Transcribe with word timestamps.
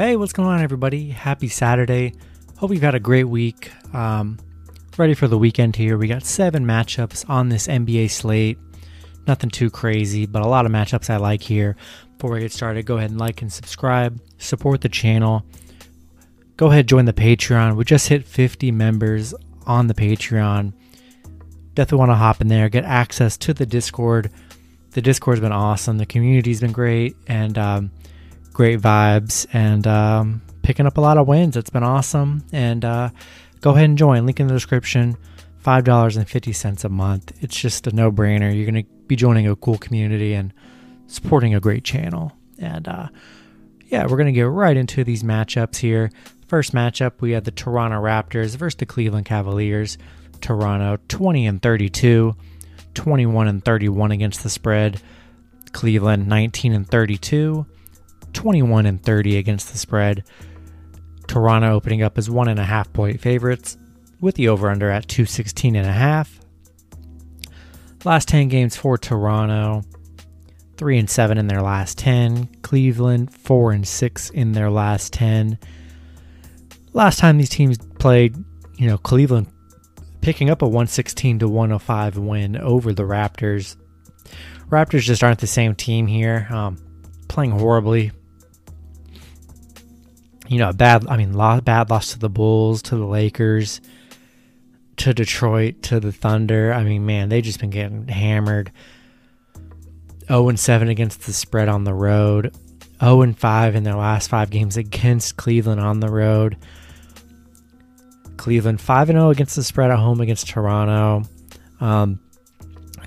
Hey, 0.00 0.16
what's 0.16 0.32
going 0.32 0.48
on, 0.48 0.62
everybody? 0.62 1.10
Happy 1.10 1.48
Saturday. 1.48 2.14
Hope 2.56 2.70
you've 2.70 2.80
had 2.80 2.94
a 2.94 2.98
great 2.98 3.24
week. 3.24 3.70
Um, 3.94 4.38
ready 4.96 5.12
for 5.12 5.28
the 5.28 5.36
weekend 5.36 5.76
here. 5.76 5.98
We 5.98 6.08
got 6.08 6.24
seven 6.24 6.64
matchups 6.64 7.28
on 7.28 7.50
this 7.50 7.66
NBA 7.66 8.08
slate. 8.08 8.56
Nothing 9.26 9.50
too 9.50 9.68
crazy, 9.68 10.24
but 10.24 10.40
a 10.40 10.48
lot 10.48 10.64
of 10.64 10.72
matchups 10.72 11.10
I 11.10 11.18
like 11.18 11.42
here. 11.42 11.76
Before 12.16 12.30
we 12.30 12.40
get 12.40 12.50
started, 12.50 12.86
go 12.86 12.96
ahead 12.96 13.10
and 13.10 13.20
like 13.20 13.42
and 13.42 13.52
subscribe, 13.52 14.18
support 14.38 14.80
the 14.80 14.88
channel. 14.88 15.44
Go 16.56 16.68
ahead, 16.68 16.86
join 16.86 17.04
the 17.04 17.12
Patreon. 17.12 17.76
We 17.76 17.84
just 17.84 18.08
hit 18.08 18.24
50 18.24 18.70
members 18.70 19.34
on 19.66 19.86
the 19.86 19.94
Patreon. 19.94 20.72
Definitely 21.74 21.98
want 21.98 22.12
to 22.12 22.16
hop 22.16 22.40
in 22.40 22.48
there, 22.48 22.70
get 22.70 22.84
access 22.84 23.36
to 23.36 23.52
the 23.52 23.66
Discord. 23.66 24.30
The 24.92 25.02
Discord's 25.02 25.42
been 25.42 25.52
awesome. 25.52 25.98
The 25.98 26.06
community's 26.06 26.62
been 26.62 26.72
great, 26.72 27.16
and 27.26 27.58
um, 27.58 27.90
great 28.52 28.80
vibes 28.80 29.46
and 29.52 29.86
um, 29.86 30.42
picking 30.62 30.86
up 30.86 30.98
a 30.98 31.00
lot 31.00 31.18
of 31.18 31.26
wins. 31.26 31.56
It's 31.56 31.70
been 31.70 31.82
awesome. 31.82 32.44
And 32.52 32.84
uh, 32.84 33.10
go 33.60 33.70
ahead 33.70 33.84
and 33.84 33.98
join. 33.98 34.26
Link 34.26 34.40
in 34.40 34.46
the 34.46 34.54
description. 34.54 35.16
$5.50 35.64 36.84
a 36.84 36.88
month. 36.88 37.32
It's 37.40 37.58
just 37.58 37.86
a 37.86 37.94
no 37.94 38.10
brainer. 38.10 38.54
You're 38.54 38.70
going 38.70 38.84
to 38.84 38.90
be 39.06 39.16
joining 39.16 39.46
a 39.46 39.56
cool 39.56 39.78
community 39.78 40.32
and 40.32 40.54
supporting 41.06 41.54
a 41.54 41.60
great 41.60 41.84
channel. 41.84 42.32
And 42.58 42.88
uh, 42.88 43.08
yeah, 43.88 44.04
we're 44.04 44.16
going 44.16 44.26
to 44.26 44.32
get 44.32 44.42
right 44.42 44.76
into 44.76 45.04
these 45.04 45.22
matchups 45.22 45.76
here. 45.76 46.10
First 46.48 46.72
matchup, 46.72 47.20
we 47.20 47.32
have 47.32 47.44
the 47.44 47.50
Toronto 47.50 47.96
Raptors 48.00 48.56
versus 48.56 48.76
the 48.76 48.86
Cleveland 48.86 49.26
Cavaliers. 49.26 49.98
Toronto 50.40 50.98
20 51.08 51.46
and 51.46 51.60
32, 51.60 52.34
21 52.94 53.48
and 53.48 53.64
31 53.64 54.10
against 54.12 54.42
the 54.42 54.50
spread. 54.50 55.00
Cleveland 55.72 56.26
19 56.26 56.72
and 56.72 56.88
32, 56.88 57.66
21 58.32 58.86
and 58.86 59.02
30 59.02 59.36
against 59.36 59.72
the 59.72 59.78
spread. 59.78 60.24
Toronto 61.26 61.72
opening 61.72 62.02
up 62.02 62.18
as 62.18 62.28
one 62.28 62.48
and 62.48 62.58
a 62.58 62.64
half 62.64 62.92
point 62.92 63.20
favorites 63.20 63.76
with 64.20 64.34
the 64.34 64.48
over 64.48 64.68
under 64.68 64.90
at 64.90 65.08
216 65.08 65.76
and 65.76 65.86
a 65.86 65.92
half. 65.92 66.40
Last 68.04 68.28
10 68.28 68.48
games 68.48 68.76
for 68.76 68.96
Toronto, 68.96 69.82
3 70.76 70.98
and 70.98 71.10
7 71.10 71.38
in 71.38 71.46
their 71.46 71.62
last 71.62 71.98
10. 71.98 72.46
Cleveland 72.62 73.32
4 73.34 73.72
and 73.72 73.86
6 73.86 74.30
in 74.30 74.52
their 74.52 74.70
last 74.70 75.12
10. 75.12 75.58
Last 76.92 77.18
time 77.18 77.38
these 77.38 77.50
teams 77.50 77.78
played, 77.98 78.36
you 78.76 78.86
know, 78.86 78.98
Cleveland 78.98 79.48
picking 80.20 80.50
up 80.50 80.62
a 80.62 80.66
116 80.66 81.40
to 81.40 81.48
105 81.48 82.18
win 82.18 82.56
over 82.56 82.92
the 82.92 83.02
Raptors. 83.02 83.76
Raptors 84.68 85.02
just 85.02 85.22
aren't 85.22 85.40
the 85.40 85.46
same 85.46 85.74
team 85.74 86.06
here. 86.06 86.46
Um, 86.50 86.78
playing 87.28 87.52
horribly, 87.52 88.12
you 90.50 90.58
know, 90.58 90.72
bad. 90.72 91.06
I 91.06 91.16
mean, 91.16 91.32
bad 91.62 91.90
loss 91.90 92.12
to 92.12 92.18
the 92.18 92.28
Bulls, 92.28 92.82
to 92.82 92.96
the 92.96 93.06
Lakers, 93.06 93.80
to 94.96 95.14
Detroit, 95.14 95.80
to 95.84 96.00
the 96.00 96.10
Thunder. 96.10 96.72
I 96.72 96.82
mean, 96.82 97.06
man, 97.06 97.28
they've 97.28 97.42
just 97.42 97.60
been 97.60 97.70
getting 97.70 98.08
hammered. 98.08 98.72
0 100.26 100.48
and 100.48 100.58
7 100.58 100.88
against 100.88 101.22
the 101.22 101.32
spread 101.32 101.68
on 101.68 101.84
the 101.84 101.94
road. 101.94 102.52
0 103.00 103.22
and 103.22 103.38
5 103.38 103.76
in 103.76 103.84
their 103.84 103.94
last 103.94 104.28
five 104.28 104.50
games 104.50 104.76
against 104.76 105.36
Cleveland 105.36 105.80
on 105.80 106.00
the 106.00 106.10
road. 106.10 106.56
Cleveland 108.36 108.80
5 108.80 109.10
and 109.10 109.18
0 109.18 109.30
against 109.30 109.54
the 109.54 109.62
spread 109.62 109.92
at 109.92 110.00
home 110.00 110.20
against 110.20 110.48
Toronto. 110.48 111.28
Um, 111.80 112.18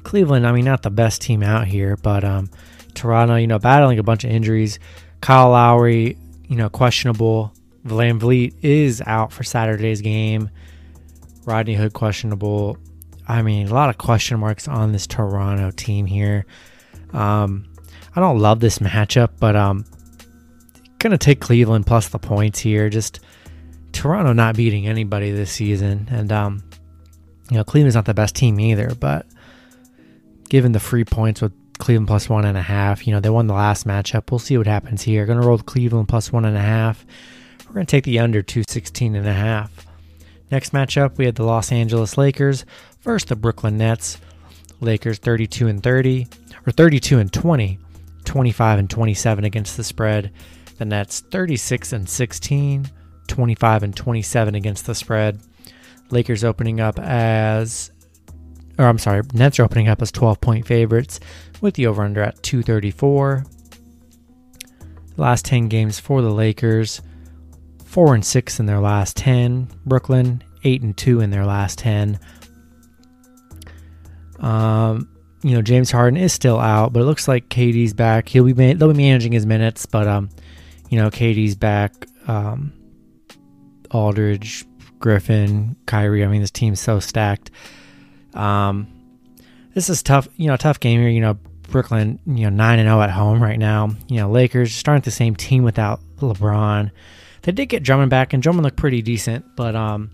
Cleveland, 0.04 0.48
I 0.48 0.54
mean, 0.54 0.66
not 0.66 0.82
the 0.82 0.90
best 0.90 1.22
team 1.22 1.44
out 1.44 1.68
here, 1.68 1.98
but 1.98 2.24
um, 2.24 2.50
Toronto, 2.94 3.36
you 3.36 3.48
know, 3.48 3.60
battling 3.60 4.00
a 4.00 4.04
bunch 4.04 4.24
of 4.24 4.32
injuries. 4.32 4.80
Kyle 5.20 5.50
Lowry 5.50 6.18
you 6.48 6.56
know, 6.56 6.70
questionable. 6.70 7.54
VanVleet 7.86 8.56
is 8.62 9.02
out 9.06 9.32
for 9.32 9.44
Saturday's 9.44 10.02
game. 10.02 10.50
Rodney 11.46 11.76
Hood 11.76 11.94
questionable. 11.94 12.78
I 13.28 13.42
mean, 13.42 13.68
a 13.68 13.74
lot 13.74 13.90
of 13.90 13.98
question 13.98 14.40
marks 14.40 14.68
on 14.68 14.92
this 14.92 15.08
Toronto 15.08 15.72
team 15.72 16.06
here. 16.06 16.46
Um, 17.12 17.66
I 18.16 18.20
don't 18.20 18.40
love 18.40 18.60
this 18.60 18.80
matchup, 18.80 19.32
but 19.40 19.56
um, 19.56 19.86
gonna 21.00 21.18
take 21.18 21.40
Cleveland 21.40 21.86
plus 21.86 22.10
the 22.10 22.20
points 22.20 22.60
here. 22.60 22.90
Just 22.90 23.20
Toronto 23.92 24.34
not 24.34 24.56
beating 24.56 24.88
anybody 24.88 25.32
this 25.32 25.52
season, 25.52 26.08
and 26.12 26.32
um, 26.32 26.64
you 27.50 27.58
know 27.58 27.64
Cleveland's 27.64 27.96
not 27.96 28.06
the 28.06 28.14
best 28.14 28.36
team 28.36 28.60
either. 28.60 28.94
But 28.96 29.26
given 30.50 30.72
the 30.72 30.80
free 30.80 31.06
points 31.06 31.42
with 31.42 31.54
Cleveland 31.84 32.08
plus 32.08 32.30
one 32.30 32.46
and 32.46 32.58
a 32.58 32.62
half. 32.62 33.06
You 33.06 33.14
know, 33.14 33.20
they 33.20 33.30
won 33.30 33.48
the 33.48 33.54
last 33.54 33.86
matchup. 33.86 34.32
We'll 34.32 34.40
see 34.40 34.58
what 34.58 34.68
happens 34.68 35.02
here. 35.02 35.26
Going 35.26 35.42
to 35.42 35.46
roll 35.46 35.58
Cleveland 35.58 36.08
plus 36.08 36.32
one 36.32 36.46
and 36.46 36.56
a 36.56 36.62
half. 36.62 37.06
We're 37.68 37.74
going 37.74 37.86
to 37.86 37.92
take 37.92 38.06
the 38.06 38.20
under 38.20 38.42
216 38.42 39.16
and 39.16 39.28
a 39.28 39.34
half. 39.34 39.86
Next 40.50 40.72
matchup, 40.72 41.18
we 41.18 41.26
had 41.26 41.36
the 41.36 41.44
Los 41.44 41.74
Angeles 41.74 42.18
Lakers 42.18 42.64
versus 43.02 43.28
the 43.28 43.36
Brooklyn 43.36 43.78
Nets. 43.78 44.18
Lakers 44.80 45.18
32 45.18 45.68
and 45.68 45.84
30, 45.84 46.28
or 46.66 46.72
32 46.72 47.20
and 47.20 47.34
20, 47.34 47.80
25 48.24 48.80
and 48.80 48.90
27 48.90 49.44
against 49.44 49.76
the 49.76 49.84
spread. 49.84 50.32
The 50.78 50.86
Nets 50.86 51.20
36 51.20 51.92
and 51.92 52.08
16, 52.08 52.90
25 53.28 53.84
and 53.84 53.96
27 53.96 54.56
against 54.56 54.86
the 54.86 54.96
spread. 54.96 55.42
Lakers 56.12 56.44
opening 56.46 56.80
up 56.80 56.98
as 57.00 57.92
or 58.78 58.86
I'm 58.86 58.98
sorry, 58.98 59.22
Nets 59.34 59.60
are 59.60 59.64
opening 59.64 59.88
up 59.88 60.02
as 60.02 60.12
12 60.12 60.42
point 60.42 60.66
favorites 60.66 61.20
with 61.62 61.76
the 61.76 61.88
over 61.88 62.04
under 62.04 62.22
at 62.22 62.42
234. 62.44 63.46
Last 65.16 65.46
10 65.46 65.68
games 65.68 66.00
for 66.00 66.22
the 66.22 66.32
Lakers 66.32 67.02
4 67.86 68.16
and 68.16 68.26
6 68.26 68.60
in 68.60 68.66
their 68.66 68.80
last 68.80 69.16
10. 69.18 69.68
Brooklyn 69.86 70.44
8 70.64 70.82
and 70.82 70.98
2 70.98 71.20
in 71.20 71.30
their 71.30 71.46
last 71.46 71.78
10. 71.80 72.20
Um, 74.40 75.08
you 75.44 75.52
know, 75.52 75.62
James 75.62 75.92
Harden 75.92 76.18
is 76.18 76.34
still 76.34 76.60
out, 76.60 76.94
but 76.94 77.02
it 77.02 77.06
looks 77.06 77.28
like 77.28 77.50
KD's 77.50 77.94
back. 77.94 78.30
He'll 78.30 78.46
be 78.46 78.54
they'll 78.54 78.92
be 78.92 78.98
managing 78.98 79.32
his 79.32 79.46
minutes, 79.46 79.86
but 79.86 80.08
um, 80.08 80.30
you 80.90 80.98
know, 80.98 81.10
KD's 81.10 81.56
back. 81.56 82.08
Um, 82.28 82.74
Aldridge, 83.92 84.66
Griffin, 85.00 85.76
Kyrie. 85.86 86.24
I 86.24 86.28
mean, 86.28 86.42
this 86.42 86.52
team's 86.52 86.80
so 86.80 87.00
stacked. 87.00 87.52
Um, 88.36 88.88
this 89.74 89.90
is 89.90 90.04
tough, 90.04 90.28
you 90.38 90.48
know, 90.48 90.58
tough 90.58 90.80
game 90.80 91.00
here. 91.00 91.10
You 91.10 91.22
know, 91.22 91.38
Brooklyn, 91.70 92.20
you 92.26 92.44
know, 92.44 92.50
nine 92.50 92.80
and 92.80 92.88
zero 92.88 93.00
oh 93.00 93.02
at 93.02 93.10
home 93.10 93.42
right 93.42 93.60
now. 93.60 93.90
You 94.08 94.18
know, 94.18 94.32
Lakers 94.32 94.74
starting 94.74 95.02
the 95.02 95.12
same 95.12 95.36
team 95.36 95.64
without 95.64 96.00
LeBron. 96.18 96.92
They 97.42 97.52
did 97.52 97.68
get 97.68 97.84
Drummond 97.84 98.10
back, 98.10 98.34
and 98.34 98.42
Drummond 98.42 98.64
looked 98.64 98.78
pretty 98.78 99.02
decent, 99.02 99.56
but 99.56 99.76
um, 99.76 100.12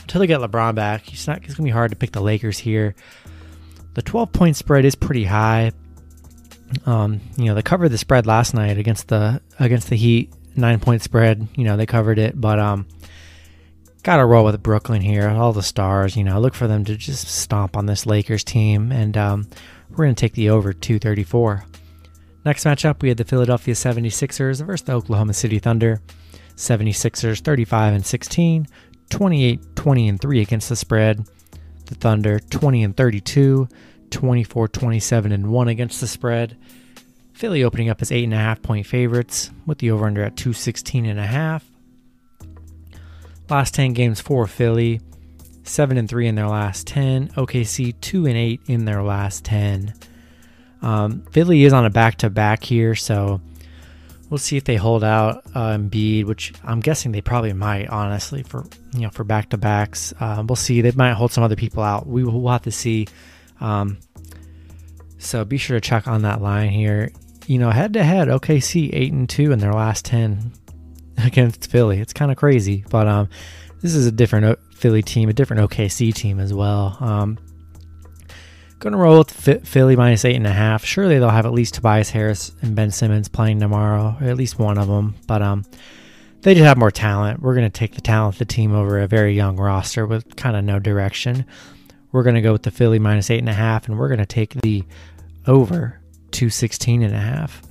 until 0.00 0.20
they 0.20 0.26
get 0.26 0.40
LeBron 0.40 0.74
back, 0.74 1.12
it's 1.12 1.26
not. 1.26 1.44
It's 1.44 1.54
gonna 1.54 1.66
be 1.66 1.70
hard 1.70 1.90
to 1.90 1.96
pick 1.96 2.12
the 2.12 2.20
Lakers 2.20 2.58
here. 2.58 2.94
The 3.94 4.02
12 4.02 4.32
point 4.32 4.56
spread 4.56 4.84
is 4.84 4.94
pretty 4.94 5.24
high. 5.24 5.72
Um, 6.86 7.20
you 7.36 7.46
know, 7.46 7.54
they 7.54 7.62
covered 7.62 7.90
the 7.90 7.98
spread 7.98 8.26
last 8.26 8.54
night 8.54 8.78
against 8.78 9.08
the 9.08 9.42
against 9.58 9.90
the 9.90 9.96
Heat, 9.96 10.32
nine 10.56 10.80
point 10.80 11.02
spread. 11.02 11.46
You 11.56 11.64
know, 11.64 11.76
they 11.76 11.86
covered 11.86 12.18
it, 12.18 12.40
but 12.40 12.58
um, 12.58 12.86
got 14.02 14.16
to 14.16 14.26
roll 14.26 14.44
with 14.44 14.62
Brooklyn 14.62 15.00
here. 15.00 15.28
All 15.28 15.52
the 15.52 15.62
stars, 15.62 16.16
you 16.16 16.24
know, 16.24 16.40
look 16.40 16.54
for 16.54 16.66
them 16.66 16.84
to 16.84 16.96
just 16.96 17.28
stomp 17.28 17.76
on 17.76 17.86
this 17.86 18.06
Lakers 18.06 18.44
team. 18.44 18.90
And 18.92 19.16
um, 19.16 19.48
we're 19.90 20.04
going 20.04 20.14
to 20.14 20.20
take 20.20 20.34
the 20.34 20.50
over 20.50 20.72
234. 20.72 21.64
Next 22.44 22.64
matchup, 22.64 23.02
we 23.02 23.08
had 23.08 23.18
the 23.18 23.24
Philadelphia 23.24 23.74
76ers 23.74 24.64
versus 24.64 24.84
the 24.84 24.92
Oklahoma 24.92 25.34
City 25.34 25.58
Thunder. 25.58 26.00
76ers 26.56 27.40
35 27.40 27.94
and 27.94 28.06
16, 28.06 28.66
28 29.10 29.76
20 29.76 30.08
and 30.08 30.20
3 30.20 30.40
against 30.40 30.68
the 30.68 30.76
spread. 30.76 31.26
The 31.86 31.94
Thunder 31.94 32.38
20 32.38 32.84
and 32.84 32.96
32, 32.96 33.68
24 34.10 34.68
27 34.68 35.32
and 35.32 35.50
1 35.52 35.68
against 35.68 36.00
the 36.00 36.06
spread. 36.06 36.56
Philly 37.32 37.64
opening 37.64 37.88
up 37.88 38.02
as 38.02 38.10
8.5 38.10 38.62
point 38.62 38.86
favorites 38.86 39.50
with 39.66 39.78
the 39.78 39.90
over 39.90 40.06
under 40.06 40.22
at 40.22 40.36
216 40.36 41.06
and 41.06 41.18
a 41.18 41.26
half. 41.26 41.71
Last 43.48 43.74
10 43.74 43.92
games 43.92 44.20
for 44.20 44.46
Philly, 44.46 45.00
7 45.64 45.96
and 45.96 46.08
3 46.08 46.28
in 46.28 46.34
their 46.34 46.48
last 46.48 46.86
10. 46.86 47.28
OKC 47.30 47.94
2 48.00 48.26
and 48.26 48.36
8 48.36 48.60
in 48.66 48.84
their 48.84 49.02
last 49.02 49.44
10. 49.44 49.94
Um, 50.82 51.22
Philly 51.30 51.64
is 51.64 51.72
on 51.72 51.84
a 51.84 51.90
back 51.90 52.16
to 52.18 52.30
back 52.30 52.64
here, 52.64 52.94
so 52.94 53.40
we'll 54.28 54.38
see 54.38 54.56
if 54.56 54.64
they 54.64 54.76
hold 54.76 55.04
out 55.04 55.44
uh, 55.54 55.76
Embiid, 55.76 56.24
which 56.24 56.52
I'm 56.64 56.80
guessing 56.80 57.12
they 57.12 57.20
probably 57.20 57.52
might, 57.52 57.88
honestly, 57.88 58.42
for 58.42 58.64
you 58.92 59.02
know 59.02 59.10
for 59.10 59.24
back 59.24 59.50
to 59.50 59.56
backs. 59.56 60.12
Uh, 60.18 60.42
we'll 60.46 60.56
see. 60.56 60.80
They 60.80 60.90
might 60.92 61.12
hold 61.12 61.32
some 61.32 61.44
other 61.44 61.54
people 61.56 61.82
out. 61.82 62.06
We 62.06 62.24
will 62.24 62.40
we'll 62.40 62.52
have 62.52 62.62
to 62.62 62.72
see. 62.72 63.06
Um, 63.60 63.98
so 65.18 65.44
be 65.44 65.56
sure 65.56 65.78
to 65.78 65.80
check 65.80 66.08
on 66.08 66.22
that 66.22 66.42
line 66.42 66.70
here. 66.70 67.12
You 67.46 67.58
know, 67.58 67.70
head 67.70 67.92
to 67.92 68.02
head, 68.02 68.28
OKC 68.28 68.90
eight 68.92 69.12
and 69.12 69.28
two 69.28 69.52
in 69.52 69.60
their 69.60 69.72
last 69.72 70.04
ten 70.04 70.52
against 71.26 71.70
Philly. 71.70 72.00
It's 72.00 72.12
kind 72.12 72.30
of 72.30 72.36
crazy, 72.36 72.84
but 72.90 73.06
um, 73.06 73.28
this 73.80 73.94
is 73.94 74.06
a 74.06 74.12
different 74.12 74.58
Philly 74.74 75.02
team, 75.02 75.28
a 75.28 75.32
different 75.32 75.70
OKC 75.70 76.14
team 76.14 76.40
as 76.40 76.52
well. 76.52 76.96
Um, 77.00 77.38
to 78.90 78.98
roll 78.98 79.18
with 79.18 79.66
Philly 79.66 79.94
minus 79.94 80.24
eight 80.24 80.34
and 80.34 80.46
a 80.46 80.52
half. 80.52 80.84
Surely 80.84 81.18
they'll 81.18 81.30
have 81.30 81.46
at 81.46 81.52
least 81.52 81.74
Tobias 81.74 82.10
Harris 82.10 82.50
and 82.62 82.74
Ben 82.74 82.90
Simmons 82.90 83.28
playing 83.28 83.60
tomorrow, 83.60 84.16
or 84.20 84.26
at 84.26 84.36
least 84.36 84.58
one 84.58 84.76
of 84.76 84.88
them. 84.88 85.14
But 85.28 85.40
um, 85.40 85.64
they 86.40 86.54
just 86.54 86.64
have 86.64 86.76
more 86.76 86.90
talent. 86.90 87.40
We're 87.40 87.54
to 87.70 87.78
take 87.78 87.94
the 87.94 88.00
talent 88.00 88.34
of 88.34 88.38
the 88.40 88.44
team 88.44 88.74
over 88.74 89.00
a 89.00 89.06
very 89.06 89.34
young 89.34 89.56
roster 89.56 90.04
with 90.04 90.34
kind 90.34 90.56
of 90.56 90.64
no 90.64 90.80
direction. 90.80 91.46
We're 92.10 92.24
to 92.34 92.40
go 92.40 92.52
with 92.52 92.64
the 92.64 92.72
Philly 92.72 92.98
minus 92.98 93.30
eight 93.30 93.38
and 93.38 93.48
a 93.48 93.54
half, 93.54 93.86
and 93.86 93.96
we're 93.96 94.08
to 94.18 94.26
take 94.26 94.54
the 94.54 94.82
over 95.46 96.00
216 96.32 97.02
and 97.02 97.14
a 97.14 97.18
half. 97.18 97.62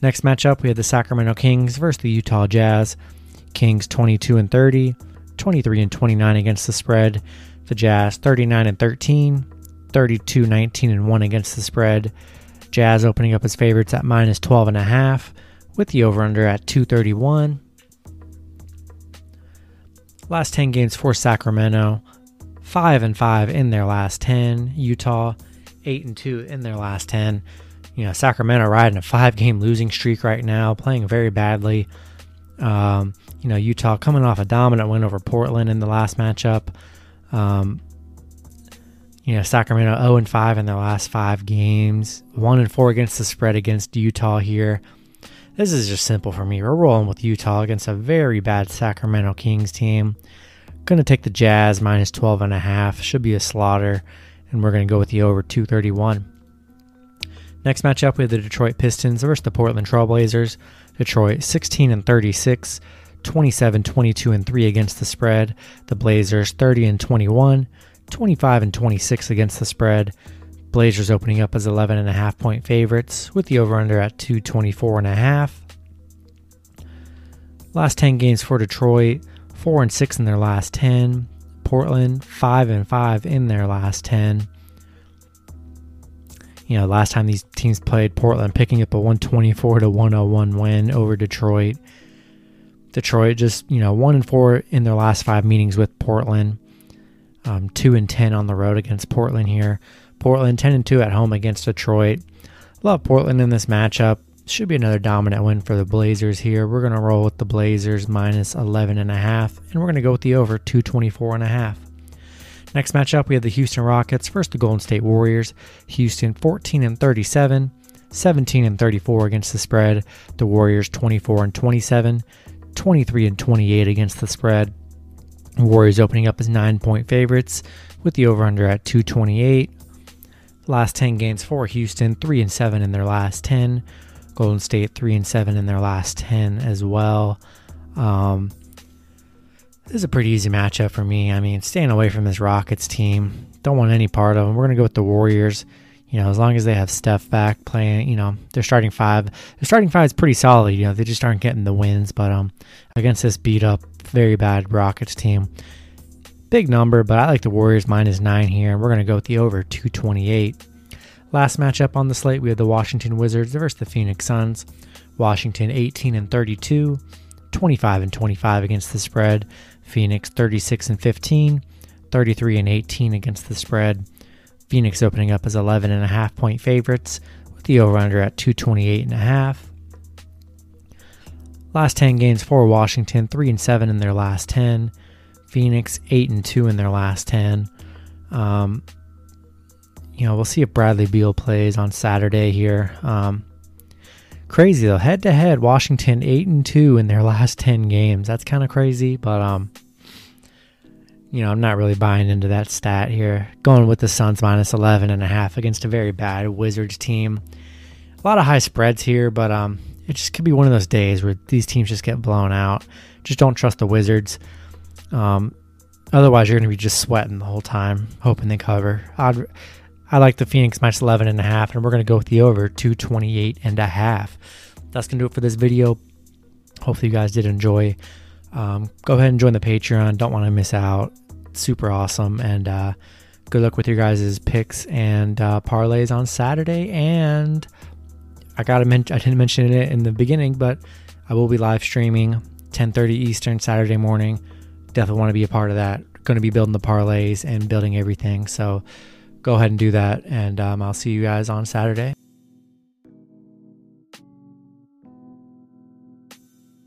Next 0.00 0.22
matchup, 0.22 0.62
we 0.62 0.68
have 0.68 0.76
the 0.76 0.84
Sacramento 0.84 1.34
Kings 1.34 1.76
versus 1.76 2.00
the 2.00 2.10
Utah 2.10 2.46
Jazz. 2.46 2.96
Kings 3.52 3.88
22 3.88 4.36
and 4.36 4.50
30, 4.50 4.94
23 5.36 5.82
and 5.82 5.90
29 5.90 6.36
against 6.36 6.66
the 6.66 6.72
spread. 6.72 7.22
The 7.66 7.74
Jazz 7.74 8.16
39 8.16 8.66
and 8.66 8.78
13, 8.78 9.46
32 9.92 10.46
19 10.46 10.90
and 10.90 11.08
1 11.08 11.22
against 11.22 11.56
the 11.56 11.62
spread. 11.62 12.12
Jazz 12.70 13.04
opening 13.04 13.34
up 13.34 13.44
as 13.44 13.56
favorites 13.56 13.94
at 13.94 14.04
minus 14.04 14.38
12 14.38 14.68
and 14.68 14.76
a 14.76 14.82
half 14.82 15.34
with 15.76 15.88
the 15.88 16.04
over 16.04 16.22
under 16.22 16.46
at 16.46 16.66
231. 16.66 17.60
Last 20.28 20.54
10 20.54 20.70
games 20.70 20.94
for 20.94 21.14
Sacramento, 21.14 22.02
5 22.60 23.02
and 23.02 23.16
5 23.16 23.48
in 23.48 23.70
their 23.70 23.86
last 23.86 24.20
10. 24.20 24.74
Utah 24.76 25.34
8 25.84 26.04
and 26.04 26.16
2 26.16 26.40
in 26.40 26.60
their 26.60 26.76
last 26.76 27.08
10. 27.08 27.42
You 27.98 28.04
know, 28.04 28.12
Sacramento 28.12 28.64
riding 28.68 28.96
a 28.96 29.02
5 29.02 29.34
game 29.34 29.58
losing 29.58 29.90
streak 29.90 30.22
right 30.22 30.44
now, 30.44 30.72
playing 30.72 31.08
very 31.08 31.30
badly. 31.30 31.88
Um, 32.60 33.12
you 33.40 33.48
know, 33.48 33.56
Utah 33.56 33.96
coming 33.96 34.24
off 34.24 34.38
a 34.38 34.44
dominant 34.44 34.88
win 34.88 35.02
over 35.02 35.18
Portland 35.18 35.68
in 35.68 35.80
the 35.80 35.86
last 35.86 36.16
matchup. 36.16 36.68
Um, 37.32 37.80
you 39.24 39.34
know, 39.34 39.42
Sacramento 39.42 40.00
0 40.00 40.14
and 40.14 40.28
5 40.28 40.58
in 40.58 40.66
their 40.66 40.76
last 40.76 41.10
5 41.10 41.44
games, 41.44 42.22
1 42.36 42.60
and 42.60 42.70
4 42.70 42.90
against 42.90 43.18
the 43.18 43.24
spread 43.24 43.56
against 43.56 43.96
Utah 43.96 44.38
here. 44.38 44.80
This 45.56 45.72
is 45.72 45.88
just 45.88 46.04
simple 46.06 46.30
for 46.30 46.44
me. 46.44 46.62
We're 46.62 46.76
rolling 46.76 47.08
with 47.08 47.24
Utah 47.24 47.62
against 47.62 47.88
a 47.88 47.94
very 47.94 48.38
bad 48.38 48.70
Sacramento 48.70 49.34
Kings 49.34 49.72
team. 49.72 50.14
Going 50.84 50.98
to 50.98 51.04
take 51.04 51.22
the 51.22 51.30
Jazz 51.30 51.80
minus 51.80 52.12
12 52.12 52.42
and 52.42 52.54
a 52.54 52.60
half. 52.60 53.00
Should 53.00 53.22
be 53.22 53.34
a 53.34 53.40
slaughter. 53.40 54.04
And 54.52 54.62
we're 54.62 54.70
going 54.70 54.86
to 54.86 54.90
go 54.90 55.00
with 55.00 55.08
the 55.08 55.22
over 55.22 55.42
231. 55.42 56.37
Next 57.68 57.82
matchup, 57.82 58.16
we 58.16 58.22
have 58.22 58.30
the 58.30 58.38
Detroit 58.38 58.78
Pistons 58.78 59.22
versus 59.22 59.42
the 59.42 59.50
Portland 59.50 59.86
Trailblazers. 59.86 60.56
Detroit 60.96 61.42
16 61.42 61.90
and 61.90 62.06
36, 62.06 62.80
27 63.24 63.82
22 63.82 64.32
and 64.32 64.46
3 64.46 64.66
against 64.66 64.98
the 64.98 65.04
spread. 65.04 65.54
The 65.84 65.94
Blazers 65.94 66.52
30 66.52 66.86
and 66.86 66.98
21, 66.98 67.68
25 68.08 68.62
and 68.62 68.72
26 68.72 69.30
against 69.30 69.58
the 69.58 69.66
spread. 69.66 70.14
Blazers 70.70 71.10
opening 71.10 71.42
up 71.42 71.54
as 71.54 71.66
11 71.66 71.98
and 71.98 72.08
a 72.08 72.12
half 72.14 72.38
point 72.38 72.64
favorites 72.64 73.34
with 73.34 73.44
the 73.44 73.58
over 73.58 73.78
under 73.78 74.00
at 74.00 74.16
224 74.16 74.96
and 74.96 75.06
a 75.06 75.14
half. 75.14 75.60
Last 77.74 77.98
10 77.98 78.16
games 78.16 78.42
for 78.42 78.56
Detroit, 78.56 79.20
4 79.56 79.82
and 79.82 79.92
6 79.92 80.18
in 80.18 80.24
their 80.24 80.38
last 80.38 80.72
10. 80.72 81.28
Portland 81.64 82.24
5 82.24 82.70
and 82.70 82.88
5 82.88 83.26
in 83.26 83.48
their 83.48 83.66
last 83.66 84.06
10. 84.06 84.48
You 86.68 86.76
know, 86.76 86.86
last 86.86 87.12
time 87.12 87.26
these 87.26 87.44
teams 87.56 87.80
played 87.80 88.14
Portland 88.14 88.54
picking 88.54 88.82
up 88.82 88.92
a 88.92 88.98
124 88.98 89.80
to 89.80 89.90
101 89.90 90.58
win 90.58 90.90
over 90.90 91.16
Detroit. 91.16 91.78
Detroit 92.92 93.38
just, 93.38 93.68
you 93.70 93.80
know, 93.80 93.94
1 93.94 94.16
and 94.16 94.26
4 94.26 94.64
in 94.68 94.84
their 94.84 94.94
last 94.94 95.24
5 95.24 95.46
meetings 95.46 95.78
with 95.78 95.98
Portland. 95.98 96.58
Um, 97.46 97.70
2 97.70 97.94
and 97.94 98.06
10 98.06 98.34
on 98.34 98.46
the 98.46 98.54
road 98.54 98.76
against 98.76 99.08
Portland 99.08 99.48
here. 99.48 99.80
Portland 100.18 100.58
10 100.58 100.72
and 100.74 100.84
2 100.84 101.00
at 101.00 101.12
home 101.12 101.32
against 101.32 101.64
Detroit. 101.64 102.20
Love 102.82 103.02
Portland 103.02 103.40
in 103.40 103.48
this 103.48 103.64
matchup. 103.64 104.18
Should 104.44 104.68
be 104.68 104.76
another 104.76 104.98
dominant 104.98 105.44
win 105.44 105.62
for 105.62 105.74
the 105.74 105.86
Blazers 105.86 106.40
here. 106.40 106.66
We're 106.66 106.82
going 106.82 106.92
to 106.92 107.00
roll 107.00 107.24
with 107.24 107.38
the 107.38 107.46
Blazers 107.46 108.08
minus 108.08 108.54
11 108.54 108.98
and 108.98 109.10
a 109.10 109.16
half 109.16 109.58
and 109.70 109.80
we're 109.80 109.86
going 109.86 109.94
to 109.94 110.02
go 110.02 110.12
with 110.12 110.20
the 110.20 110.34
over 110.34 110.58
224 110.58 111.34
and 111.34 111.44
a 111.44 111.48
half. 111.48 111.87
Next 112.78 112.92
matchup 112.92 113.26
we 113.26 113.34
have 113.34 113.42
the 113.42 113.48
Houston 113.48 113.82
Rockets 113.82 114.28
versus 114.28 114.52
the 114.52 114.58
Golden 114.58 114.78
State 114.78 115.02
Warriors. 115.02 115.52
Houston 115.88 116.32
14 116.32 116.84
and 116.84 116.96
37, 116.96 117.72
17 118.10 118.64
and 118.64 118.78
34 118.78 119.26
against 119.26 119.52
the 119.52 119.58
spread. 119.58 120.04
The 120.36 120.46
Warriors 120.46 120.88
24 120.88 121.42
and 121.42 121.52
27, 121.52 122.22
23 122.76 123.26
and 123.26 123.36
28 123.36 123.88
against 123.88 124.20
the 124.20 124.28
spread. 124.28 124.72
Warriors 125.58 125.98
opening 125.98 126.28
up 126.28 126.38
as 126.38 126.48
9 126.48 126.78
point 126.78 127.08
favorites 127.08 127.64
with 128.04 128.14
the 128.14 128.26
over 128.26 128.44
under 128.44 128.68
at 128.68 128.84
228. 128.84 129.72
Last 130.68 130.94
10 130.94 131.18
games 131.18 131.42
for 131.42 131.66
Houston, 131.66 132.14
3 132.14 132.42
and 132.42 132.52
7 132.52 132.80
in 132.80 132.92
their 132.92 133.04
last 133.04 133.42
10. 133.42 133.82
Golden 134.36 134.60
State 134.60 134.94
3 134.94 135.16
and 135.16 135.26
7 135.26 135.56
in 135.56 135.66
their 135.66 135.80
last 135.80 136.18
10 136.18 136.60
as 136.60 136.84
well. 136.84 137.40
Um, 137.96 138.52
this 139.88 139.96
is 139.96 140.04
a 140.04 140.08
pretty 140.08 140.30
easy 140.30 140.48
matchup 140.48 140.90
for 140.90 141.04
me. 141.04 141.32
I 141.32 141.40
mean, 141.40 141.60
staying 141.62 141.90
away 141.90 142.08
from 142.08 142.24
this 142.24 142.40
Rockets 142.40 142.86
team. 142.86 143.46
Don't 143.62 143.76
want 143.76 143.90
any 143.90 144.08
part 144.08 144.36
of 144.36 144.46
them. 144.46 144.54
We're 144.54 144.64
going 144.64 144.76
to 144.76 144.80
go 144.80 144.84
with 144.84 144.94
the 144.94 145.02
Warriors. 145.02 145.64
You 146.08 146.20
know, 146.20 146.30
as 146.30 146.38
long 146.38 146.56
as 146.56 146.64
they 146.64 146.74
have 146.74 146.90
Steph 146.90 147.28
back 147.28 147.62
playing, 147.66 148.08
you 148.08 148.16
know, 148.16 148.36
their 148.54 148.62
starting 148.62 148.90
five. 148.90 149.26
Their 149.26 149.64
starting 149.64 149.90
five 149.90 150.06
is 150.06 150.12
pretty 150.14 150.34
solid. 150.34 150.74
You 150.74 150.86
know, 150.86 150.94
they 150.94 151.04
just 151.04 151.24
aren't 151.24 151.42
getting 151.42 151.64
the 151.64 151.74
wins. 151.74 152.12
But 152.12 152.32
um, 152.32 152.52
against 152.96 153.22
this 153.22 153.36
beat 153.36 153.62
up, 153.62 153.80
very 154.04 154.36
bad 154.36 154.72
Rockets 154.72 155.14
team, 155.14 155.48
Big 156.50 156.70
number, 156.70 157.04
but 157.04 157.18
I 157.18 157.26
like 157.26 157.42
the 157.42 157.50
Warriors 157.50 157.86
minus 157.86 158.20
nine 158.20 158.48
here, 158.48 158.72
and 158.72 158.80
we're 158.80 158.88
going 158.88 159.00
to 159.00 159.04
go 159.04 159.16
with 159.16 159.24
the 159.24 159.36
over 159.36 159.62
228. 159.62 160.56
Last 161.30 161.60
matchup 161.60 161.94
on 161.94 162.08
the 162.08 162.14
slate, 162.14 162.40
we 162.40 162.48
have 162.48 162.56
the 162.56 162.64
Washington 162.64 163.18
Wizards 163.18 163.52
versus 163.52 163.78
the 163.78 163.84
Phoenix 163.84 164.24
Suns. 164.24 164.64
Washington 165.18 165.70
18 165.70 166.14
and 166.14 166.30
32, 166.30 166.98
25 167.52 168.02
and 168.02 168.10
25 168.10 168.64
against 168.64 168.94
the 168.94 168.98
spread. 168.98 169.46
Phoenix 169.88 170.28
36 170.28 170.90
and 170.90 171.00
15, 171.00 171.62
33 172.10 172.58
and 172.58 172.68
18 172.68 173.14
against 173.14 173.48
the 173.48 173.54
spread. 173.54 174.06
Phoenix 174.68 175.02
opening 175.02 175.30
up 175.30 175.46
as 175.46 175.56
11 175.56 175.90
and 175.90 176.04
a 176.04 176.08
half 176.08 176.34
point 176.36 176.60
favorites 176.60 177.20
with 177.54 177.64
the 177.64 177.80
over 177.80 177.96
under 177.96 178.20
at 178.20 178.36
228 178.36 179.04
and 179.04 179.12
a 179.12 179.16
half. 179.16 179.70
Last 181.74 181.96
10 181.96 182.16
games 182.16 182.42
for 182.42 182.66
Washington, 182.66 183.28
3 183.28 183.50
and 183.50 183.60
7 183.60 183.88
in 183.88 183.98
their 183.98 184.14
last 184.14 184.48
10. 184.48 184.90
Phoenix 185.48 185.98
eight 186.10 186.30
and 186.30 186.44
two 186.44 186.68
in 186.68 186.76
their 186.76 186.90
last 186.90 187.26
ten. 187.26 187.68
Um, 188.30 188.82
you 190.12 190.26
know, 190.26 190.36
we'll 190.36 190.44
see 190.44 190.62
if 190.62 190.72
Bradley 190.74 191.06
Beal 191.06 191.32
plays 191.32 191.78
on 191.78 191.90
Saturday 191.90 192.50
here. 192.50 192.96
Um, 193.02 193.44
crazy 194.48 194.86
though, 194.86 194.98
head 194.98 195.22
to 195.22 195.32
head, 195.32 195.60
Washington 195.60 196.22
eight 196.22 196.46
and 196.46 196.64
two 196.64 196.96
in 196.96 197.06
their 197.06 197.22
last 197.22 197.58
ten 197.58 197.88
games. 197.88 198.26
That's 198.26 198.44
kind 198.44 198.64
of 198.64 198.70
crazy, 198.70 199.16
but 199.16 199.40
um, 199.40 199.70
you 201.30 201.42
know, 201.42 201.50
I'm 201.50 201.60
not 201.60 201.76
really 201.76 201.94
buying 201.94 202.28
into 202.28 202.48
that 202.48 202.70
stat 202.70 203.10
here. 203.10 203.48
Going 203.62 203.86
with 203.86 204.00
the 204.00 204.08
Suns 204.08 204.40
minus 204.40 204.72
11 204.72 205.10
and 205.10 205.22
a 205.22 205.26
half 205.26 205.56
against 205.56 205.84
a 205.84 205.88
very 205.88 206.10
bad 206.10 206.48
Wizards 206.48 206.96
team. 206.96 207.40
A 208.18 208.26
lot 208.26 208.38
of 208.38 208.44
high 208.44 208.58
spreads 208.58 209.02
here, 209.02 209.30
but 209.30 209.50
um, 209.50 209.78
it 210.06 210.16
just 210.16 210.32
could 210.32 210.44
be 210.44 210.52
one 210.52 210.66
of 210.66 210.72
those 210.72 210.86
days 210.86 211.22
where 211.22 211.36
these 211.48 211.66
teams 211.66 211.90
just 211.90 212.02
get 212.02 212.22
blown 212.22 212.50
out. 212.50 212.86
Just 213.24 213.38
don't 213.38 213.54
trust 213.54 213.78
the 213.78 213.86
Wizards. 213.86 214.38
Um, 215.12 215.54
otherwise, 216.12 216.48
you're 216.48 216.58
going 216.58 216.68
to 216.68 216.72
be 216.72 216.76
just 216.76 217.00
sweating 217.00 217.38
the 217.38 217.44
whole 217.44 217.60
time, 217.60 218.08
hoping 218.20 218.48
they 218.48 218.56
cover. 218.56 219.02
I'd, 219.18 219.46
I 220.10 220.18
like 220.18 220.36
the 220.36 220.46
Phoenix 220.46 220.80
minus 220.80 221.02
11 221.02 221.28
and 221.28 221.38
a 221.38 221.42
half, 221.42 221.74
and 221.74 221.84
we're 221.84 221.90
going 221.90 222.04
to 222.04 222.08
go 222.08 222.16
with 222.16 222.28
the 222.28 222.40
over 222.40 222.68
228 222.68 223.58
and 223.62 223.78
a 223.78 223.86
half. 223.86 224.38
That's 224.90 225.06
going 225.06 225.18
to 225.18 225.22
do 225.22 225.26
it 225.26 225.34
for 225.34 225.40
this 225.40 225.54
video. 225.54 225.98
Hopefully, 226.80 227.08
you 227.08 227.12
guys 227.12 227.32
did 227.32 227.44
enjoy. 227.44 227.96
Um, 228.52 228.90
go 229.02 229.14
ahead 229.14 229.28
and 229.28 229.38
join 229.38 229.52
the 229.52 229.60
Patreon. 229.60 230.16
Don't 230.16 230.32
want 230.32 230.46
to 230.46 230.50
miss 230.50 230.72
out. 230.72 231.12
Super 231.52 231.90
awesome. 231.90 232.40
And 232.40 232.68
uh, 232.68 232.94
good 233.50 233.62
luck 233.62 233.76
with 233.76 233.86
your 233.86 233.96
guys' 233.96 234.38
picks 234.38 234.86
and 234.86 235.40
uh, 235.40 235.60
parlays 235.60 236.14
on 236.14 236.24
Saturday. 236.24 236.90
And 236.90 237.66
I 238.56 238.62
got 238.62 238.78
to 238.78 238.86
mention, 238.86 239.14
I 239.14 239.18
didn't 239.18 239.36
mention 239.36 239.72
it 239.72 239.92
in 239.92 240.04
the 240.04 240.12
beginning, 240.12 240.54
but 240.54 240.78
I 241.28 241.34
will 241.34 241.48
be 241.48 241.58
live 241.58 241.82
streaming 241.82 242.40
10:30 242.70 243.10
Eastern 243.10 243.58
Saturday 243.58 243.96
morning 243.96 244.40
definitely 244.98 245.20
want 245.20 245.30
to 245.30 245.34
be 245.34 245.44
a 245.44 245.48
part 245.48 245.70
of 245.70 245.76
that. 245.76 246.02
Going 246.24 246.36
to 246.36 246.42
be 246.42 246.50
building 246.50 246.72
the 246.72 246.80
parlays 246.80 247.44
and 247.44 247.68
building 247.68 247.96
everything. 247.96 248.46
So 248.46 248.82
go 249.48 249.54
ahead 249.54 249.70
and 249.70 249.78
do 249.78 249.90
that. 249.92 250.26
And 250.26 250.60
um, 250.60 250.82
I'll 250.82 250.92
see 250.92 251.10
you 251.10 251.22
guys 251.22 251.48
on 251.48 251.64
Saturday. 251.64 252.12